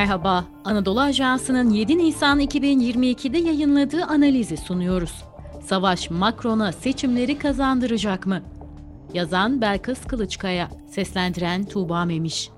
Merhaba, 0.00 0.44
Anadolu 0.64 1.00
Ajansı'nın 1.00 1.70
7 1.70 1.98
Nisan 1.98 2.40
2022'de 2.40 3.38
yayınladığı 3.38 4.04
analizi 4.04 4.56
sunuyoruz. 4.56 5.24
Savaş 5.62 6.10
Macron'a 6.10 6.72
seçimleri 6.72 7.38
kazandıracak 7.38 8.26
mı? 8.26 8.42
Yazan 9.14 9.60
Belkıs 9.60 10.06
Kılıçkaya, 10.06 10.68
seslendiren 10.90 11.64
Tuğba 11.64 12.04
Memiş. 12.04 12.50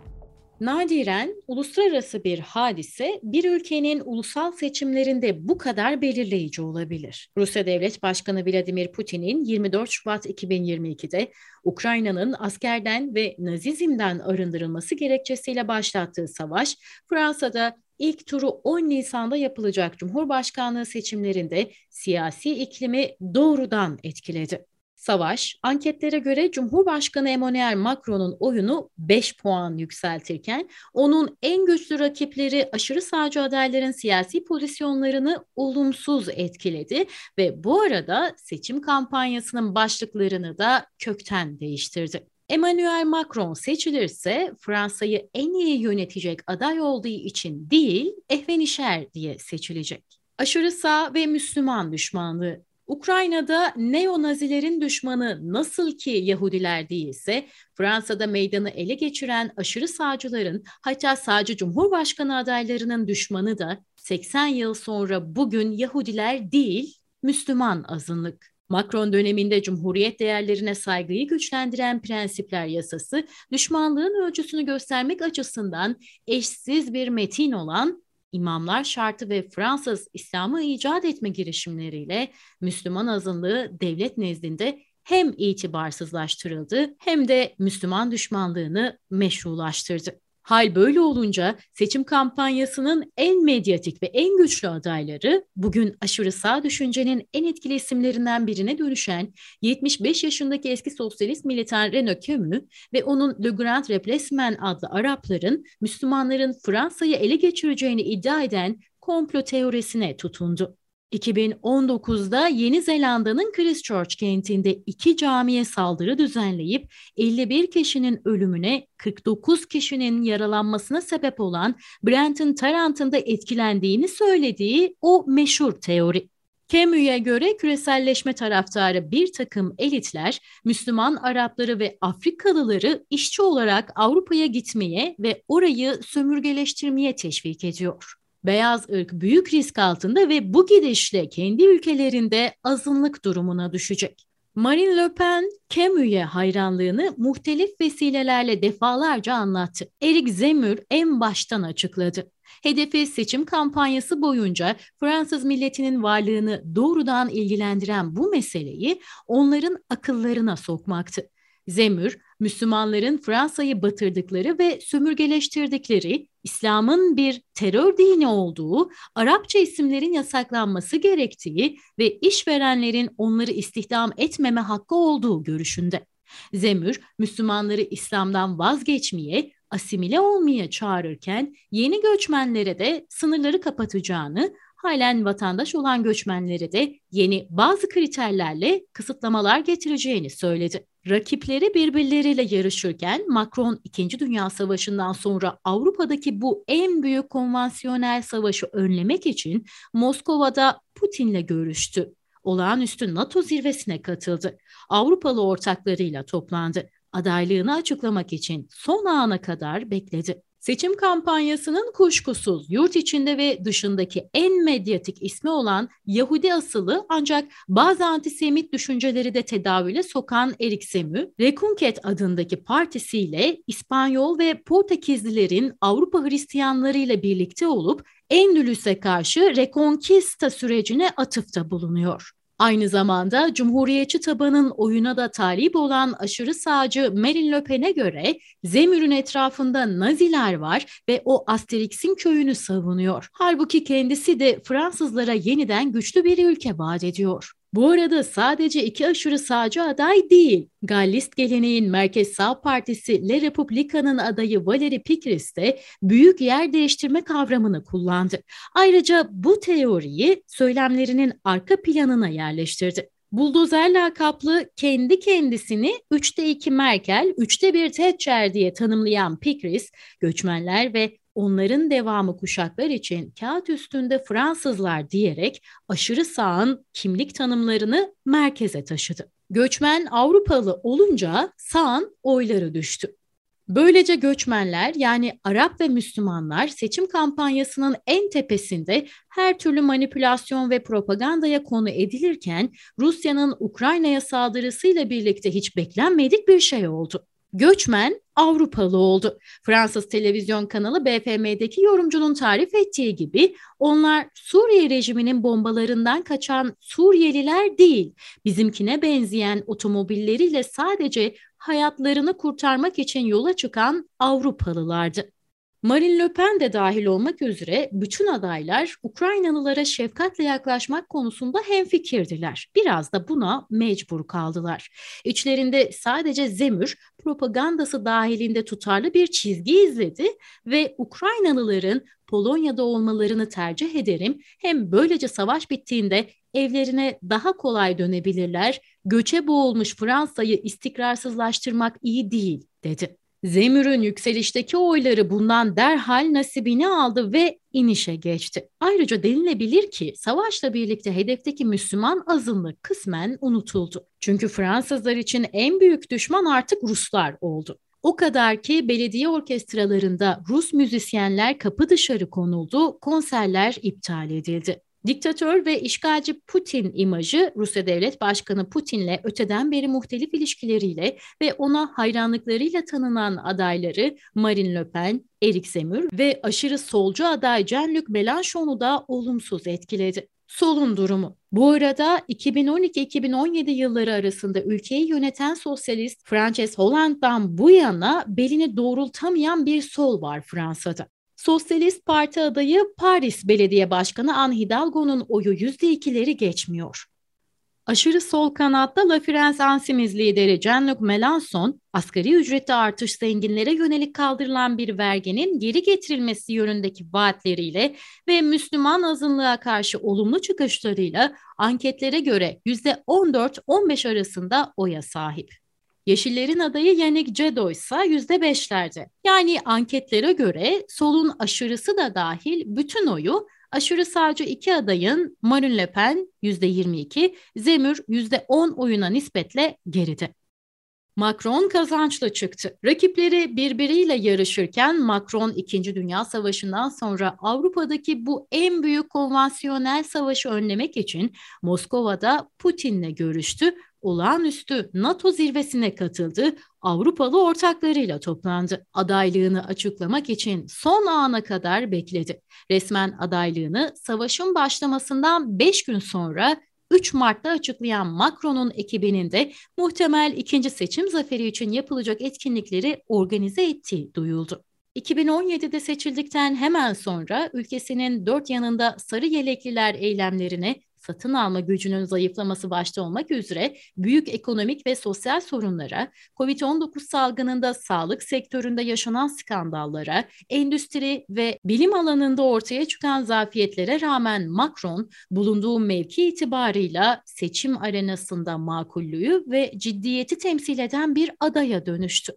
Nadiren 0.63 1.43
uluslararası 1.47 2.25
bir 2.25 2.39
hadise 2.39 3.21
bir 3.23 3.45
ülkenin 3.45 4.03
ulusal 4.05 4.53
seçimlerinde 4.53 5.49
bu 5.49 5.59
kadar 5.59 6.03
belirleyici 6.03 6.63
olabilir. 6.63 7.31
Rusya 7.37 7.67
Devlet 7.67 8.03
Başkanı 8.03 8.47
Vladimir 8.47 8.93
Putin'in 8.93 9.45
24 9.45 9.91
Şubat 9.91 10.27
2022'de 10.27 11.33
Ukrayna'nın 11.65 12.35
askerden 12.39 13.15
ve 13.15 13.37
Nazizm'den 13.39 14.19
arındırılması 14.19 14.95
gerekçesiyle 14.95 15.69
başlattığı 15.69 16.29
savaş 16.29 16.77
Fransa'da 17.09 17.77
ilk 17.99 18.27
turu 18.27 18.49
10 18.49 18.81
Nisan'da 18.81 19.37
yapılacak 19.37 19.99
Cumhurbaşkanlığı 19.99 20.87
seçimlerinde 20.87 21.71
siyasi 21.91 22.63
iklimi 22.63 23.09
doğrudan 23.35 23.99
etkiledi. 24.03 24.67
Savaş, 25.03 25.59
anketlere 25.63 26.19
göre 26.19 26.51
Cumhurbaşkanı 26.51 27.29
Emmanuel 27.29 27.77
Macron'un 27.77 28.37
oyunu 28.41 28.91
5 28.99 29.37
puan 29.37 29.77
yükseltirken 29.77 30.69
onun 30.95 31.39
en 31.43 31.67
güçlü 31.67 31.99
rakipleri 31.99 32.69
aşırı 32.73 33.03
sağcı 33.03 33.43
adayların 33.43 33.91
siyasi 33.91 34.45
pozisyonlarını 34.45 35.45
olumsuz 35.57 36.29
etkiledi 36.29 37.07
ve 37.39 37.65
bu 37.65 37.81
arada 37.81 38.35
seçim 38.37 38.81
kampanyasının 38.81 39.75
başlıklarını 39.75 40.59
da 40.59 40.87
kökten 40.99 41.61
değiştirdi. 41.61 42.27
Emmanuel 42.49 43.05
Macron 43.07 43.55
seçilirse 43.55 44.53
Fransa'yı 44.61 45.29
en 45.35 45.55
iyi 45.55 45.81
yönetecek 45.81 46.41
aday 46.47 46.81
olduğu 46.81 47.09
için 47.09 47.71
değil, 47.71 48.13
ehvenişer 48.31 49.13
diye 49.13 49.39
seçilecek. 49.39 50.05
Aşırı 50.39 50.71
sağ 50.71 51.15
ve 51.15 51.27
Müslüman 51.27 51.93
düşmanlığı 51.93 52.65
Ukrayna'da 52.93 53.73
neo-nazilerin 53.77 54.81
düşmanı 54.81 55.53
nasıl 55.53 55.99
ki 55.99 56.11
Yahudiler 56.11 56.89
değilse, 56.89 57.47
Fransa'da 57.75 58.27
meydanı 58.27 58.71
ele 58.71 58.95
geçiren 58.95 59.53
aşırı 59.57 59.89
sağcıların 59.89 60.63
hatta 60.67 61.17
sağcı 61.17 61.57
cumhurbaşkanı 61.57 62.37
adaylarının 62.37 63.09
düşmanı 63.09 63.59
da 63.59 63.85
80 63.97 64.47
yıl 64.47 64.75
sonra 64.75 65.37
bugün 65.37 65.73
Yahudiler 65.73 66.53
değil, 66.53 66.95
Müslüman 67.23 67.85
azınlık. 67.89 68.53
Macron 68.69 69.13
döneminde 69.13 69.63
cumhuriyet 69.63 70.21
değerlerine 70.21 70.75
saygıyı 70.75 71.29
güçlendiren 71.29 72.03
prensipler 72.03 72.67
yasası, 72.67 73.27
düşmanlığın 73.53 74.27
ölçüsünü 74.27 74.63
göstermek 74.67 75.23
açısından 75.23 75.97
eşsiz 76.27 76.95
bir 76.95 77.09
metin 77.09 77.53
olan 77.53 78.03
İmamlar 78.33 78.85
şartı 78.85 79.29
ve 79.29 79.49
Fransız 79.49 80.09
İslam'ı 80.13 80.63
icat 80.63 81.05
etme 81.05 81.29
girişimleriyle 81.29 82.33
Müslüman 82.61 83.07
azınlığı 83.07 83.71
devlet 83.81 84.19
nezdinde 84.19 84.83
hem 85.05 85.35
itibarsızlaştırıldı 85.37 86.95
hem 86.99 87.29
de 87.29 87.55
Müslüman 87.59 88.11
düşmanlığını 88.13 88.99
meşrulaştırdı. 89.11 90.21
Hal 90.43 90.75
böyle 90.75 91.01
olunca 91.01 91.57
seçim 91.73 92.05
kampanyasının 92.05 93.13
en 93.17 93.45
medyatik 93.45 94.03
ve 94.03 94.07
en 94.07 94.37
güçlü 94.37 94.69
adayları 94.69 95.45
bugün 95.57 95.97
aşırı 96.01 96.33
sağ 96.33 96.63
düşüncenin 96.63 97.29
en 97.35 97.45
etkili 97.45 97.75
isimlerinden 97.75 98.47
birine 98.47 98.79
dönüşen 98.79 99.33
75 99.63 100.25
yaşındaki 100.25 100.71
eski 100.71 100.91
sosyalist 100.91 101.45
militan 101.45 101.93
Renaud 101.93 102.21
Camus 102.21 102.63
ve 102.93 103.05
onun 103.05 103.45
Le 103.45 103.51
Grand 103.51 103.89
Replacement 103.91 104.59
adlı 104.61 104.89
Arapların 104.91 105.65
Müslümanların 105.81 106.55
Fransa'yı 106.67 107.15
ele 107.15 107.37
geçireceğini 107.37 108.03
iddia 108.03 108.43
eden 108.43 108.81
komplo 109.01 109.45
teorisine 109.45 110.17
tutundu. 110.17 110.77
2019'da 111.13 112.49
Yeni 112.49 112.83
Zelanda'nın 112.83 113.53
Christchurch 113.53 114.17
kentinde 114.17 114.75
iki 114.87 115.17
camiye 115.17 115.65
saldırı 115.65 116.19
düzenleyip 116.19 116.93
51 117.17 117.71
kişinin 117.71 118.21
ölümüne 118.25 118.87
49 118.97 119.67
kişinin 119.67 120.23
yaralanmasına 120.23 121.01
sebep 121.01 121.41
olan 121.41 121.75
Brenton 122.03 122.55
Tarrant'ın 122.55 123.13
da 123.13 123.19
etkilendiğini 123.19 124.09
söylediği 124.09 124.97
o 125.01 125.25
meşhur 125.29 125.73
teori. 125.73 126.29
Camus'e 126.69 127.19
göre 127.19 127.57
küreselleşme 127.57 128.33
taraftarı 128.33 129.11
bir 129.11 129.33
takım 129.33 129.75
elitler 129.79 130.41
Müslüman 130.65 131.17
Arapları 131.17 131.79
ve 131.79 131.99
Afrikalıları 132.01 133.05
işçi 133.11 133.43
olarak 133.43 133.93
Avrupa'ya 133.95 134.47
gitmeye 134.47 135.17
ve 135.19 135.43
orayı 135.49 135.99
sömürgeleştirmeye 136.03 137.17
teşvik 137.17 137.65
ediyor 137.65 138.22
beyaz 138.45 138.91
ırk 138.91 139.13
büyük 139.13 139.55
risk 139.55 139.79
altında 139.79 140.29
ve 140.29 140.55
bu 140.55 140.67
gidişle 140.67 141.29
kendi 141.29 141.65
ülkelerinde 141.65 142.55
azınlık 142.65 143.25
durumuna 143.25 143.73
düşecek. 143.73 144.27
Marine 144.55 144.97
Le 144.97 145.15
Pen, 145.15 145.51
Camus'e 145.69 146.23
hayranlığını 146.23 147.15
muhtelif 147.17 147.71
vesilelerle 147.81 148.63
defalarca 148.63 149.35
anlattı. 149.35 149.89
Eric 150.03 150.33
Zemmour 150.33 150.77
en 150.91 151.21
baştan 151.21 151.63
açıkladı. 151.63 152.31
Hedefi 152.63 153.07
seçim 153.07 153.45
kampanyası 153.45 154.23
boyunca 154.23 154.77
Fransız 155.01 155.45
milletinin 155.45 156.03
varlığını 156.03 156.63
doğrudan 156.75 157.29
ilgilendiren 157.29 158.17
bu 158.17 158.31
meseleyi 158.31 159.01
onların 159.27 159.79
akıllarına 159.91 160.57
sokmaktı. 160.57 161.29
Zemür, 161.69 162.19
Müslümanların 162.41 163.19
Fransa'yı 163.19 163.83
batırdıkları 163.83 164.59
ve 164.59 164.81
sömürgeleştirdikleri, 164.81 166.29
İslam'ın 166.45 167.17
bir 167.17 167.43
terör 167.55 167.97
dini 167.97 168.27
olduğu, 168.27 168.91
Arapça 169.15 169.59
isimlerin 169.59 170.13
yasaklanması 170.13 170.97
gerektiği 170.97 171.79
ve 171.99 172.19
işverenlerin 172.19 173.11
onları 173.19 173.51
istihdam 173.51 174.13
etmeme 174.17 174.61
hakkı 174.61 174.95
olduğu 174.95 175.43
görüşünde. 175.43 176.07
Zemür, 176.55 177.01
Müslümanları 177.19 177.81
İslam'dan 177.81 178.59
vazgeçmeye, 178.59 179.53
asimile 179.71 180.21
olmaya 180.21 180.71
çağırırken 180.71 181.55
yeni 181.71 182.03
göçmenlere 182.03 182.79
de 182.79 183.07
sınırları 183.09 183.61
kapatacağını, 183.61 184.55
halen 184.83 185.25
vatandaş 185.25 185.75
olan 185.75 186.03
göçmenlere 186.03 186.73
de 186.73 186.95
yeni 187.11 187.47
bazı 187.51 187.89
kriterlerle 187.89 188.87
kısıtlamalar 188.93 189.59
getireceğini 189.59 190.31
söyledi. 190.31 190.87
Rakipleri 191.09 191.75
birbirleriyle 191.75 192.55
yarışırken 192.57 193.33
Macron 193.33 193.81
2. 193.85 194.19
Dünya 194.19 194.51
Savaşı'ndan 194.51 195.13
sonra 195.13 195.59
Avrupa'daki 195.65 196.41
bu 196.41 196.65
en 196.69 197.03
büyük 197.03 197.31
konvansiyonel 197.31 198.23
savaşı 198.23 198.67
önlemek 198.67 199.27
için 199.27 199.67
Moskova'da 199.93 200.81
Putin'le 200.95 201.47
görüştü. 201.47 202.15
Olağanüstü 202.43 203.15
NATO 203.15 203.43
zirvesine 203.43 204.03
katıldı. 204.03 204.59
Avrupalı 204.89 205.47
ortaklarıyla 205.47 206.25
toplandı. 206.25 206.91
Adaylığını 207.13 207.75
açıklamak 207.75 208.33
için 208.33 208.69
son 208.71 209.05
ana 209.05 209.41
kadar 209.41 209.91
bekledi. 209.91 210.43
Seçim 210.63 210.97
kampanyasının 210.97 211.93
kuşkusuz 211.93 212.67
yurt 212.71 212.97
içinde 212.97 213.39
ve 213.39 213.65
dışındaki 213.65 214.29
en 214.35 214.65
medyatik 214.65 215.23
ismi 215.23 215.51
olan 215.51 215.89
Yahudi 216.07 216.55
asılı 216.55 217.07
ancak 217.09 217.53
bazı 217.69 218.07
antisemit 218.07 218.73
düşünceleri 218.73 219.35
de 219.35 219.43
tedavüle 219.43 220.03
sokan 220.03 220.55
Erik 220.61 220.85
Semü, 220.85 221.33
Rekunket 221.41 222.07
adındaki 222.07 222.57
partisiyle 222.57 223.63
İspanyol 223.67 224.39
ve 224.39 224.63
Portekizlilerin 224.63 225.73
Avrupa 225.81 226.25
Hristiyanları 226.25 226.99
ile 226.99 227.23
birlikte 227.23 227.67
olup 227.67 228.09
Endülüs'e 228.31 229.01
karşı 229.01 229.57
Reconquista 229.57 230.51
sürecine 230.51 231.11
atıfta 231.17 231.71
bulunuyor. 231.71 232.33
Aynı 232.63 232.89
zamanda 232.89 233.55
Cumhuriyetçi 233.55 234.21
tabanın 234.21 234.71
oyuna 234.71 235.17
da 235.17 235.31
talip 235.31 235.77
olan 235.77 236.13
aşırı 236.19 236.55
sağcı 236.55 237.13
Marine 237.15 237.53
Le 237.53 237.65
Pen'e 237.65 237.91
göre 237.91 238.39
Zemür'ün 238.65 239.11
etrafında 239.11 239.99
Naziler 239.99 240.55
var 240.55 241.03
ve 241.09 241.23
o 241.25 241.45
Asterix'in 241.47 242.15
köyünü 242.15 242.55
savunuyor. 242.55 243.29
Halbuki 243.33 243.85
kendisi 243.85 244.41
de 244.41 244.61
Fransızlara 244.65 245.33
yeniden 245.33 245.93
güçlü 245.93 246.25
bir 246.25 246.47
ülke 246.49 246.79
vaat 246.79 247.05
ediyor. 247.05 247.53
Bu 247.73 247.89
arada 247.89 248.25
sadece 248.25 248.85
iki 248.85 249.07
aşırı 249.07 249.39
sağcı 249.39 249.83
aday 249.83 250.31
değil. 250.31 250.69
Gallist 250.83 251.37
geleneğin 251.37 251.91
Merkez 251.91 252.33
Sağ 252.33 252.61
Partisi 252.61 253.29
Le 253.29 253.41
Republica'nın 253.41 254.19
adayı 254.19 254.59
Valérie 254.59 255.03
Pécresse 255.03 255.57
de 255.57 255.81
büyük 256.03 256.41
yer 256.41 256.73
değiştirme 256.73 257.25
kavramını 257.25 257.85
kullandı. 257.85 258.43
Ayrıca 258.75 259.29
bu 259.31 259.61
teoriyi 259.61 260.43
söylemlerinin 260.47 261.33
arka 261.45 261.83
planına 261.83 262.29
yerleştirdi. 262.29 263.11
Buldozer 263.33 263.91
lakaplı 263.95 264.71
kendi 264.77 265.21
kendisini 265.21 265.95
3'te 266.11 266.51
2 266.51 266.71
Merkel, 266.71 267.35
3'te 267.39 267.75
1 267.75 267.93
Thatcher 267.93 268.55
diye 268.55 268.73
tanımlayan 268.73 269.39
Pikris, 269.41 269.91
göçmenler 270.21 270.95
ve 270.95 271.17
onların 271.35 271.91
devamı 271.91 272.37
kuşaklar 272.37 272.91
için 272.91 273.35
kağıt 273.41 273.71
üstünde 273.71 274.25
Fransızlar 274.29 275.11
diyerek 275.11 275.63
aşırı 275.89 276.25
sağın 276.25 276.87
kimlik 276.93 277.35
tanımlarını 277.35 278.15
merkeze 278.25 278.85
taşıdı. 278.85 279.31
Göçmen 279.51 280.07
Avrupalı 280.07 280.81
olunca 280.83 281.53
sağın 281.57 282.17
oyları 282.23 282.75
düştü. 282.75 283.17
Böylece 283.69 284.15
göçmenler 284.15 284.95
yani 284.97 285.41
Arap 285.45 285.81
ve 285.81 285.89
Müslümanlar 285.89 286.69
seçim 286.69 287.09
kampanyasının 287.09 287.97
en 288.07 288.31
tepesinde 288.31 289.07
her 289.29 289.59
türlü 289.59 289.81
manipülasyon 289.81 290.71
ve 290.71 290.83
propagandaya 290.83 291.63
konu 291.63 291.91
edilirken 291.91 292.73
Rusya'nın 292.99 293.57
Ukrayna'ya 293.61 294.21
saldırısıyla 294.21 295.11
birlikte 295.11 295.55
hiç 295.55 295.77
beklenmedik 295.77 296.49
bir 296.49 296.61
şey 296.61 296.89
oldu 296.89 297.27
göçmen 297.53 298.21
Avrupalı 298.37 298.97
oldu. 298.97 299.39
Fransız 299.63 300.09
televizyon 300.09 300.67
kanalı 300.67 301.05
BFM'deki 301.05 301.83
yorumcunun 301.83 302.35
tarif 302.35 302.75
ettiği 302.75 303.17
gibi 303.17 303.57
onlar 303.79 304.27
Suriye 304.35 304.91
rejiminin 304.91 305.43
bombalarından 305.43 306.23
kaçan 306.23 306.77
Suriyeliler 306.81 307.79
değil, 307.79 308.15
bizimkine 308.45 309.03
benzeyen 309.03 309.63
otomobilleriyle 309.67 310.63
sadece 310.63 311.35
hayatlarını 311.57 312.37
kurtarmak 312.37 312.99
için 312.99 313.21
yola 313.21 313.57
çıkan 313.57 314.09
Avrupalılardı. 314.19 315.32
Marine 315.83 316.19
Le 316.19 316.33
Pen 316.33 316.61
de 316.61 316.73
dahil 316.73 317.07
olmak 317.07 317.43
üzere 317.43 317.91
bütün 317.93 318.27
adaylar 318.27 318.97
Ukraynalılara 319.03 319.85
şefkatle 319.85 320.45
yaklaşmak 320.45 321.09
konusunda 321.09 321.59
hemfikirdiler. 321.69 322.71
Biraz 322.77 323.13
da 323.13 323.29
buna 323.29 323.67
mecbur 323.71 324.27
kaldılar. 324.27 324.91
İçlerinde 325.25 325.93
sadece 325.93 326.49
Zemür 326.49 326.99
propagandası 327.19 328.05
dahilinde 328.05 328.65
tutarlı 328.65 329.15
bir 329.15 329.27
çizgi 329.27 329.79
izledi 329.79 330.27
ve 330.67 330.95
Ukraynalıların 330.99 332.03
Polonya'da 332.27 332.83
olmalarını 332.83 333.49
tercih 333.49 333.95
ederim. 333.95 334.43
Hem 334.59 334.93
böylece 334.93 335.29
savaş 335.29 335.71
bittiğinde 335.71 336.31
evlerine 336.55 337.19
daha 337.29 337.53
kolay 337.53 337.99
dönebilirler. 337.99 338.81
Göçe 339.05 339.47
boğulmuş 339.47 339.97
Fransa'yı 339.97 340.61
istikrarsızlaştırmak 340.63 341.97
iyi 342.03 342.31
değil 342.31 342.67
dedi. 342.85 343.22
Zemür'ün 343.45 344.03
yükselişteki 344.03 344.77
oyları 344.77 345.31
bundan 345.31 345.77
derhal 345.77 346.33
nasibini 346.33 346.89
aldı 346.89 347.33
ve 347.33 347.59
inişe 347.73 348.17
geçti. 348.17 348.69
Ayrıca 348.81 349.23
denilebilir 349.23 349.91
ki 349.91 350.15
savaşla 350.17 350.75
birlikte 350.75 351.17
hedefteki 351.17 351.65
Müslüman 351.65 352.25
azınlık 352.27 352.83
kısmen 352.83 353.39
unutuldu. 353.41 354.07
Çünkü 354.21 354.49
Fransızlar 354.49 355.17
için 355.17 355.47
en 355.53 355.81
büyük 355.81 356.11
düşman 356.11 356.45
artık 356.45 356.79
Ruslar 356.83 357.37
oldu. 357.41 357.79
O 358.03 358.17
kadar 358.17 358.63
ki 358.63 358.89
belediye 358.89 359.29
orkestralarında 359.29 360.43
Rus 360.49 360.73
müzisyenler 360.73 361.59
kapı 361.59 361.89
dışarı 361.89 362.31
konuldu, 362.31 362.99
konserler 363.01 363.77
iptal 363.83 364.31
edildi. 364.31 364.83
Diktatör 365.07 365.67
ve 365.67 365.81
işgalci 365.81 366.41
Putin 366.41 366.93
imajı 366.95 367.53
Rusya 367.57 367.87
Devlet 367.87 368.21
Başkanı 368.21 368.71
Putin'le 368.71 369.21
öteden 369.25 369.73
beri 369.73 369.89
muhtelif 369.89 370.35
ilişkileriyle 370.35 371.19
ve 371.43 371.53
ona 371.53 371.91
hayranlıklarıyla 371.95 372.85
tanınan 372.85 373.37
adayları 373.37 374.17
Marine 374.35 374.75
Le 374.75 374.91
Pen, 374.91 375.25
Eric 375.43 375.69
Zemmour 375.69 376.05
ve 376.19 376.41
aşırı 376.43 376.79
solcu 376.79 377.27
aday 377.27 377.63
Jean-Luc 377.63 378.05
Mélenchon'u 378.05 378.81
da 378.81 379.05
olumsuz 379.09 379.67
etkiledi. 379.67 380.29
Solun 380.49 380.97
durumu. 380.97 381.37
Bu 381.53 381.71
arada 381.71 382.19
2012-2017 382.19 383.71
yılları 383.71 384.13
arasında 384.13 384.63
ülkeyi 384.63 385.09
yöneten 385.09 385.55
sosyalist 385.55 386.21
Frances 386.25 386.79
Hollande'dan 386.79 387.59
bu 387.59 387.71
yana 387.71 388.25
belini 388.29 388.77
doğrultamayan 388.77 389.67
bir 389.67 389.83
sol 389.83 390.23
var 390.23 390.43
Fransa'da. 390.47 391.09
Sosyalist 391.43 392.07
Parti 392.07 392.41
adayı 392.41 392.85
Paris 392.99 393.49
Belediye 393.49 393.91
Başkanı 393.91 394.37
Anne 394.37 394.57
Hidalgo'nun 394.57 395.27
oyu 395.29 395.55
%2'leri 395.55 396.31
geçmiyor. 396.31 397.05
Aşırı 397.87 398.21
sol 398.21 398.55
kanatta 398.55 399.09
La 399.09 399.21
France 399.21 399.65
Insoumise 399.75 400.19
lideri 400.19 400.61
Jean-Luc 400.61 400.99
Mélenchon, 400.99 401.81
asgari 401.93 402.35
ücreti 402.35 402.73
artış 402.73 403.17
zenginlere 403.17 403.73
yönelik 403.73 404.15
kaldırılan 404.15 404.79
bir 404.79 404.99
verginin 404.99 405.59
geri 405.59 405.83
getirilmesi 405.83 406.53
yönündeki 406.53 407.05
vaatleriyle 407.13 407.97
ve 408.29 408.41
Müslüman 408.41 409.03
azınlığa 409.03 409.61
karşı 409.61 409.99
olumlu 409.99 410.41
çıkışlarıyla 410.41 411.33
anketlere 411.59 412.21
göre 412.21 412.61
%14-15 412.67 414.09
arasında 414.09 414.73
oya 414.77 415.03
sahip. 415.03 415.62
Yeşillerin 416.07 416.59
adayı 416.59 416.97
Yannick 416.97 417.35
Jadot 417.35 417.73
ise 417.73 417.95
%5'lerde. 417.95 419.09
Yani 419.25 419.59
anketlere 419.65 420.33
göre 420.33 420.85
solun 420.89 421.33
aşırısı 421.39 421.97
da 421.97 422.15
dahil 422.15 422.63
bütün 422.67 423.07
oyu 423.07 423.47
aşırı 423.73 424.05
sağcı 424.05 424.45
iki 424.45 424.75
adayın 424.75 425.37
Marine 425.43 425.77
Le 425.77 425.93
Pen 425.93 426.29
%22, 426.43 427.35
Zemür 427.57 428.05
%10 428.09 428.75
oyuna 428.75 429.07
nispetle 429.07 429.79
geride. 429.91 430.35
Macron 431.17 431.69
kazançlı 431.69 432.33
çıktı. 432.33 432.79
Rakipleri 432.85 433.57
birbiriyle 433.57 434.15
yarışırken 434.15 435.01
Macron 435.01 435.51
2. 435.51 435.95
Dünya 435.95 436.25
Savaşı'ndan 436.25 436.89
sonra 436.89 437.37
Avrupa'daki 437.39 438.27
bu 438.27 438.49
en 438.53 438.83
büyük 438.83 439.11
konvansiyonel 439.11 440.05
savaşı 440.05 440.49
önlemek 440.49 440.97
için 440.97 441.33
Moskova'da 441.63 442.49
Putin'le 442.59 443.15
görüştü 443.15 443.75
olağanüstü 444.03 444.91
NATO 444.95 445.31
zirvesine 445.31 445.95
katıldı, 445.95 446.55
Avrupalı 446.81 447.45
ortaklarıyla 447.45 448.21
toplandı. 448.21 448.87
Adaylığını 448.93 449.65
açıklamak 449.67 450.31
için 450.31 450.67
son 450.67 451.07
ana 451.07 451.43
kadar 451.43 451.91
bekledi. 451.91 452.41
Resmen 452.71 453.17
adaylığını 453.19 453.93
savaşın 453.95 454.55
başlamasından 454.55 455.59
5 455.59 455.85
gün 455.85 455.99
sonra 455.99 456.57
3 456.91 457.15
Mart'ta 457.15 457.51
açıklayan 457.51 458.07
Macron'un 458.07 458.73
ekibinin 458.75 459.31
de 459.31 459.53
muhtemel 459.79 460.35
ikinci 460.37 460.71
seçim 460.71 461.09
zaferi 461.09 461.47
için 461.47 461.73
yapılacak 461.73 462.21
etkinlikleri 462.21 463.03
organize 463.09 463.65
ettiği 463.65 464.15
duyuldu. 464.15 464.65
2017'de 464.97 465.81
seçildikten 465.81 466.57
hemen 466.57 466.93
sonra 466.93 467.51
ülkesinin 467.53 468.27
dört 468.27 468.51
yanında 468.51 468.97
sarı 468.99 469.27
yelekliler 469.27 469.95
eylemlerine 469.95 470.81
satın 471.07 471.35
alma 471.35 471.61
gücünün 471.61 472.05
zayıflaması 472.05 472.71
başta 472.71 473.03
olmak 473.03 473.31
üzere 473.31 473.77
büyük 473.97 474.29
ekonomik 474.29 474.87
ve 474.87 474.95
sosyal 474.95 475.41
sorunlara, 475.41 476.11
COVID-19 476.37 477.01
salgınında 477.01 477.75
sağlık 477.75 478.23
sektöründe 478.23 478.83
yaşanan 478.83 479.27
skandallara, 479.27 480.25
endüstri 480.51 481.27
ve 481.31 481.59
bilim 481.65 481.95
alanında 481.95 482.43
ortaya 482.43 482.85
çıkan 482.85 483.23
zafiyetlere 483.23 484.01
rağmen 484.01 484.51
Macron 484.51 485.11
bulunduğu 485.31 485.79
mevki 485.79 486.29
itibarıyla 486.29 487.23
seçim 487.25 487.79
arenasında 487.79 488.59
makullüğü 488.59 489.45
ve 489.47 489.73
ciddiyeti 489.77 490.39
temsil 490.39 490.79
eden 490.79 491.15
bir 491.15 491.31
adaya 491.41 491.87
dönüştü. 491.87 492.33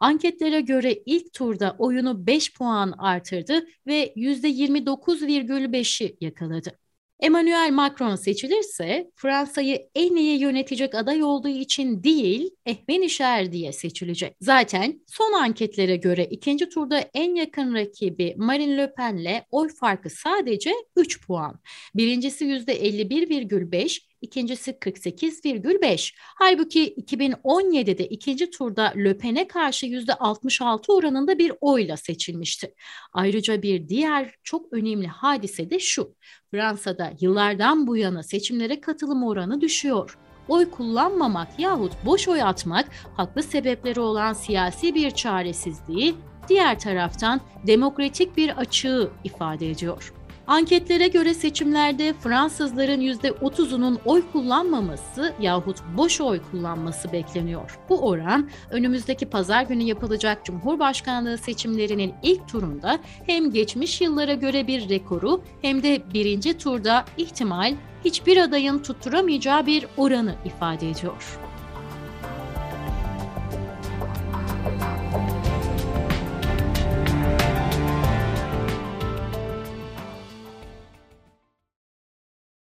Anketlere 0.00 0.60
göre 0.60 1.02
ilk 1.06 1.32
turda 1.32 1.76
oyunu 1.78 2.26
5 2.26 2.54
puan 2.54 2.94
artırdı 2.98 3.66
ve 3.86 4.12
%29,5'i 4.16 6.16
yakaladı. 6.20 6.83
Emmanuel 7.24 7.72
Macron 7.72 8.16
seçilirse 8.16 9.10
Fransa'yı 9.16 9.88
en 9.94 10.16
iyi 10.16 10.40
yönetecek 10.40 10.94
aday 10.94 11.22
olduğu 11.22 11.48
için 11.48 12.02
değil, 12.02 12.50
ehvenişer 12.66 13.52
diye 13.52 13.72
seçilecek. 13.72 14.36
Zaten 14.40 15.00
son 15.06 15.32
anketlere 15.32 15.96
göre 15.96 16.24
ikinci 16.24 16.68
turda 16.68 17.10
en 17.14 17.34
yakın 17.34 17.74
rakibi 17.74 18.34
Marine 18.36 18.76
Le 18.76 18.92
Pen'le 18.94 19.42
oy 19.50 19.68
farkı 19.68 20.10
sadece 20.10 20.72
3 20.96 21.26
puan. 21.26 21.60
Birincisi 21.94 22.44
%51,5, 22.44 24.00
ikincisi 24.24 24.70
48,5. 24.70 26.12
Halbuki 26.16 26.94
2017'de 26.94 28.06
ikinci 28.06 28.50
turda 28.50 28.92
Le 28.96 29.18
Pen'e 29.18 29.48
karşı 29.48 29.86
%66 29.86 30.92
oranında 30.92 31.38
bir 31.38 31.52
oyla 31.60 31.96
seçilmişti. 31.96 32.74
Ayrıca 33.12 33.62
bir 33.62 33.88
diğer 33.88 34.34
çok 34.42 34.72
önemli 34.72 35.06
hadise 35.06 35.70
de 35.70 35.78
şu. 35.78 36.14
Fransa'da 36.50 37.12
yıllardan 37.20 37.86
bu 37.86 37.96
yana 37.96 38.22
seçimlere 38.22 38.80
katılım 38.80 39.24
oranı 39.24 39.60
düşüyor 39.60 40.18
oy 40.48 40.70
kullanmamak 40.70 41.48
yahut 41.58 41.92
boş 42.04 42.28
oy 42.28 42.42
atmak 42.42 42.88
haklı 43.16 43.42
sebepleri 43.42 44.00
olan 44.00 44.32
siyasi 44.32 44.94
bir 44.94 45.10
çaresizliği, 45.10 46.14
diğer 46.48 46.78
taraftan 46.78 47.40
demokratik 47.66 48.36
bir 48.36 48.58
açığı 48.58 49.10
ifade 49.24 49.70
ediyor. 49.70 50.14
Anketlere 50.46 51.08
göre 51.08 51.34
seçimlerde 51.34 52.12
Fransızların 52.12 53.00
%30'unun 53.00 53.98
oy 54.04 54.22
kullanmaması 54.32 55.32
yahut 55.40 55.76
boş 55.96 56.20
oy 56.20 56.40
kullanması 56.50 57.12
bekleniyor. 57.12 57.78
Bu 57.88 58.08
oran 58.08 58.50
önümüzdeki 58.70 59.26
pazar 59.26 59.62
günü 59.62 59.82
yapılacak 59.82 60.44
Cumhurbaşkanlığı 60.44 61.38
seçimlerinin 61.38 62.14
ilk 62.22 62.48
turunda 62.48 62.98
hem 63.26 63.50
geçmiş 63.50 64.00
yıllara 64.00 64.34
göre 64.34 64.66
bir 64.66 64.88
rekoru 64.88 65.42
hem 65.62 65.82
de 65.82 66.02
birinci 66.14 66.58
turda 66.58 67.04
ihtimal 67.16 67.74
hiçbir 68.04 68.36
adayın 68.36 68.78
tutturamayacağı 68.78 69.66
bir 69.66 69.86
oranı 69.96 70.34
ifade 70.44 70.90
ediyor. 70.90 71.43